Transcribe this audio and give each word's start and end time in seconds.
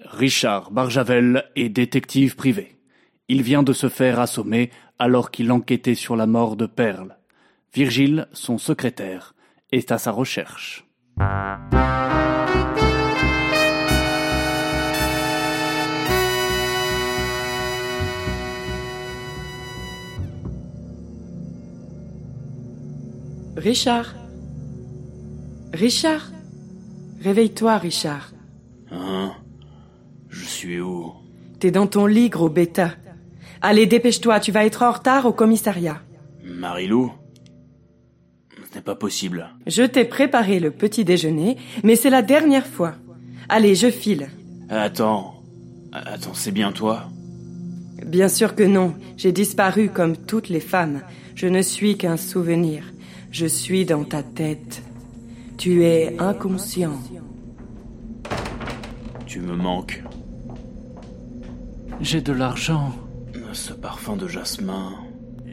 Richard 0.00 0.72
Barjavel 0.72 1.44
est 1.54 1.68
détective 1.68 2.34
privé. 2.34 2.76
Il 3.28 3.42
vient 3.42 3.62
de 3.62 3.72
se 3.72 3.88
faire 3.88 4.18
assommer 4.18 4.70
alors 4.98 5.30
qu'il 5.30 5.52
enquêtait 5.52 5.94
sur 5.94 6.16
la 6.16 6.26
mort 6.26 6.56
de 6.56 6.66
Perle. 6.66 7.16
Virgile, 7.72 8.28
son 8.32 8.58
secrétaire, 8.58 9.34
est 9.70 9.92
à 9.92 9.98
sa 9.98 10.10
recherche. 10.10 10.84
Richard 23.56 24.14
Richard 25.72 26.30
Réveille-toi, 27.22 27.78
Richard. 27.78 28.32
Hein? 28.90 29.32
Je 30.64 30.70
suis 30.70 30.80
où? 30.80 31.12
T'es 31.60 31.70
dans 31.70 31.86
ton 31.86 32.06
lit, 32.06 32.30
gros 32.30 32.48
bêta. 32.48 32.92
Allez, 33.60 33.84
dépêche-toi, 33.84 34.40
tu 34.40 34.50
vas 34.50 34.64
être 34.64 34.82
en 34.82 34.92
retard 34.92 35.26
au 35.26 35.32
commissariat. 35.32 36.00
Marilou 36.42 37.12
Ce 38.70 38.74
n'est 38.74 38.80
pas 38.80 38.94
possible. 38.94 39.50
Je 39.66 39.82
t'ai 39.82 40.06
préparé 40.06 40.60
le 40.60 40.70
petit 40.70 41.04
déjeuner, 41.04 41.58
mais 41.82 41.96
c'est 41.96 42.08
la 42.08 42.22
dernière 42.22 42.66
fois. 42.66 42.94
Allez, 43.50 43.74
je 43.74 43.90
file. 43.90 44.30
Attends. 44.70 45.34
Attends, 45.92 46.32
c'est 46.32 46.50
bien 46.50 46.72
toi? 46.72 47.10
Bien 48.06 48.28
sûr 48.28 48.54
que 48.54 48.62
non. 48.62 48.94
J'ai 49.18 49.32
disparu 49.32 49.90
comme 49.90 50.16
toutes 50.16 50.48
les 50.48 50.60
femmes. 50.60 51.02
Je 51.34 51.46
ne 51.46 51.60
suis 51.60 51.98
qu'un 51.98 52.16
souvenir. 52.16 52.84
Je 53.30 53.44
suis 53.44 53.84
dans 53.84 54.04
ta 54.04 54.22
tête. 54.22 54.82
Tu 55.58 55.84
es 55.84 56.16
inconscient. 56.18 56.98
Tu 59.26 59.40
me 59.40 59.54
manques. 59.54 60.02
J'ai 62.00 62.20
de 62.20 62.32
l'argent. 62.32 62.92
Ce 63.52 63.72
parfum 63.72 64.16
de 64.16 64.26
jasmin. 64.26 64.92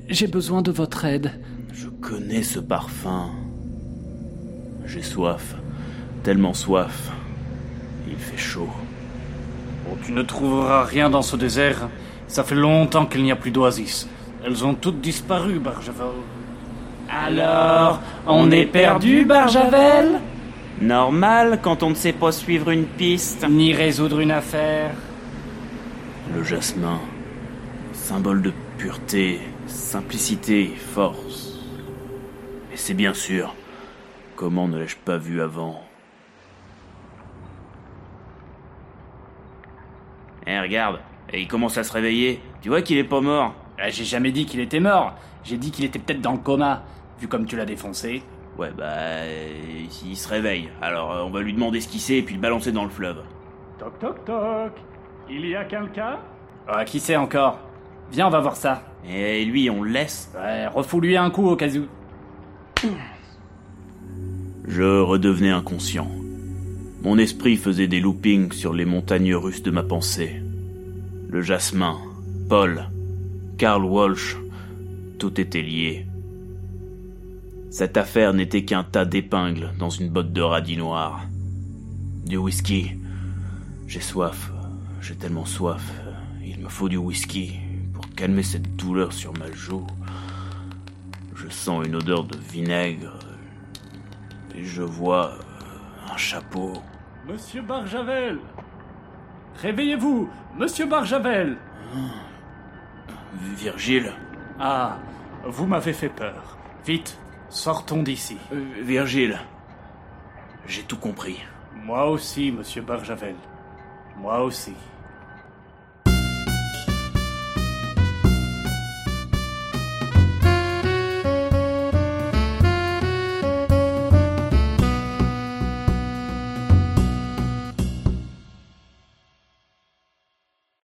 J'ai 0.09 0.27
besoin 0.27 0.61
de 0.61 0.71
votre 0.71 1.05
aide. 1.05 1.39
Je 1.71 1.87
connais 1.87 2.41
ce 2.41 2.59
parfum. 2.59 3.29
J'ai 4.85 5.03
soif. 5.03 5.55
Tellement 6.23 6.53
soif. 6.53 7.11
Il 8.09 8.17
fait 8.17 8.37
chaud. 8.37 8.69
Oh, 9.87 9.95
tu 10.03 10.11
ne 10.11 10.23
trouveras 10.23 10.83
rien 10.83 11.09
dans 11.09 11.21
ce 11.21 11.35
désert. 11.35 11.89
Ça 12.27 12.43
fait 12.43 12.55
longtemps 12.55 13.05
qu'il 13.05 13.23
n'y 13.23 13.31
a 13.31 13.35
plus 13.35 13.51
d'oasis. 13.51 14.07
Elles 14.43 14.65
ont 14.65 14.73
toutes 14.73 14.99
disparu, 14.99 15.59
Barjavel. 15.59 16.07
Alors, 17.09 18.01
on 18.25 18.49
est 18.51 18.65
perdu, 18.65 19.25
Barjavel? 19.25 20.19
Normal 20.81 21.59
quand 21.61 21.83
on 21.83 21.91
ne 21.91 21.95
sait 21.95 22.13
pas 22.13 22.31
suivre 22.31 22.71
une 22.71 22.85
piste. 22.85 23.45
Ni 23.47 23.73
résoudre 23.73 24.19
une 24.19 24.31
affaire. 24.31 24.91
Le 26.33 26.43
jasmin, 26.43 26.99
symbole 27.93 28.41
de 28.41 28.53
pureté, 28.77 29.41
simplicité, 29.67 30.67
force. 30.67 31.59
Et 32.71 32.77
c'est 32.77 32.93
bien 32.93 33.13
sûr. 33.13 33.53
Comment 34.35 34.67
ne 34.67 34.79
l'ai-je 34.79 34.95
pas 34.95 35.17
vu 35.17 35.41
avant? 35.41 35.81
Eh, 40.47 40.59
regarde, 40.59 40.99
il 41.33 41.47
commence 41.47 41.77
à 41.77 41.83
se 41.83 41.91
réveiller. 41.91 42.41
Tu 42.61 42.69
vois 42.69 42.81
qu'il 42.81 42.97
est 42.97 43.03
pas 43.03 43.21
mort? 43.21 43.53
Ah, 43.77 43.89
J'ai 43.89 44.05
jamais 44.05 44.31
dit 44.31 44.45
qu'il 44.45 44.61
était 44.61 44.79
mort. 44.79 45.13
J'ai 45.43 45.57
dit 45.57 45.71
qu'il 45.71 45.85
était 45.85 45.99
peut-être 45.99 46.21
dans 46.21 46.33
le 46.33 46.37
coma, 46.37 46.83
vu 47.19 47.27
comme 47.27 47.45
tu 47.45 47.57
l'as 47.57 47.65
défoncé. 47.65 48.23
Ouais, 48.57 48.71
bah. 48.71 49.25
il 50.05 50.15
se 50.15 50.27
réveille. 50.27 50.69
Alors, 50.81 51.11
euh, 51.11 51.23
on 51.23 51.29
va 51.29 51.41
lui 51.41 51.53
demander 51.53 51.81
ce 51.81 51.87
qu'il 51.87 52.01
sait 52.01 52.17
et 52.17 52.21
puis 52.21 52.35
le 52.35 52.41
balancer 52.41 52.71
dans 52.71 52.83
le 52.83 52.89
fleuve. 52.89 53.21
Toc 53.79 53.99
toc 53.99 54.25
toc 54.25 54.73
Il 55.29 55.45
y 55.45 55.55
a 55.55 55.63
quelqu'un? 55.65 56.19
Ah, 56.67 56.85
qui 56.85 56.99
sait 56.99 57.15
encore? 57.15 57.59
Viens, 58.11 58.27
on 58.27 58.31
va 58.31 58.39
voir 58.39 58.55
ça. 58.55 58.83
Et 59.09 59.45
lui, 59.45 59.69
on 59.69 59.83
le 59.83 59.91
laisse 59.91 60.31
Ouais, 60.35 60.67
refous-lui 60.67 61.17
un 61.17 61.29
coup 61.29 61.47
au 61.47 61.55
cas 61.55 61.69
où. 61.69 61.85
Je 64.67 65.01
redevenais 65.01 65.49
inconscient. 65.49 66.09
Mon 67.03 67.17
esprit 67.17 67.57
faisait 67.57 67.87
des 67.87 67.99
loopings 67.99 68.51
sur 68.51 68.73
les 68.73 68.85
montagnes 68.85 69.35
russes 69.35 69.63
de 69.63 69.71
ma 69.71 69.83
pensée. 69.83 70.41
Le 71.29 71.41
jasmin, 71.41 71.97
Paul, 72.47 72.89
Karl 73.57 73.83
Walsh, 73.85 74.37
tout 75.17 75.39
était 75.39 75.61
lié. 75.61 76.05
Cette 77.71 77.97
affaire 77.97 78.33
n'était 78.33 78.65
qu'un 78.65 78.83
tas 78.83 79.05
d'épingles 79.05 79.71
dans 79.79 79.89
une 79.89 80.09
botte 80.09 80.33
de 80.33 80.41
radis 80.41 80.77
noir. 80.77 81.21
Du 82.25 82.37
whisky. 82.37 82.91
J'ai 83.87 84.01
soif. 84.01 84.51
J'ai 85.01 85.15
tellement 85.15 85.45
soif. 85.45 85.81
Il 86.43 86.59
me 86.59 86.69
faut 86.69 86.87
du 86.89 86.97
whisky 86.97 87.59
pour 87.93 88.07
calmer 88.11 88.43
cette 88.43 88.75
douleur 88.75 89.13
sur 89.13 89.33
ma 89.37 89.51
joue. 89.51 89.87
Je 91.35 91.49
sens 91.49 91.85
une 91.85 91.95
odeur 91.95 92.23
de 92.23 92.37
vinaigre. 92.37 93.17
Et 94.55 94.63
je 94.63 94.83
vois 94.83 95.33
un 96.11 96.17
chapeau. 96.17 96.73
Monsieur 97.27 97.61
Barjavel 97.61 98.39
Réveillez-vous 99.61 100.29
Monsieur 100.57 100.85
Barjavel 100.85 101.57
Virgile 103.57 104.11
Ah, 104.59 104.97
vous 105.45 105.65
m'avez 105.65 105.93
fait 105.93 106.09
peur. 106.09 106.57
Vite, 106.85 107.17
sortons 107.49 108.03
d'ici. 108.03 108.37
Euh, 108.53 108.63
Virgile, 108.83 109.39
j'ai 110.67 110.83
tout 110.83 110.97
compris. 110.97 111.39
Moi 111.85 112.07
aussi, 112.09 112.51
monsieur 112.51 112.81
Barjavel. 112.81 113.35
Moi 114.17 114.39
aussi. 114.41 114.73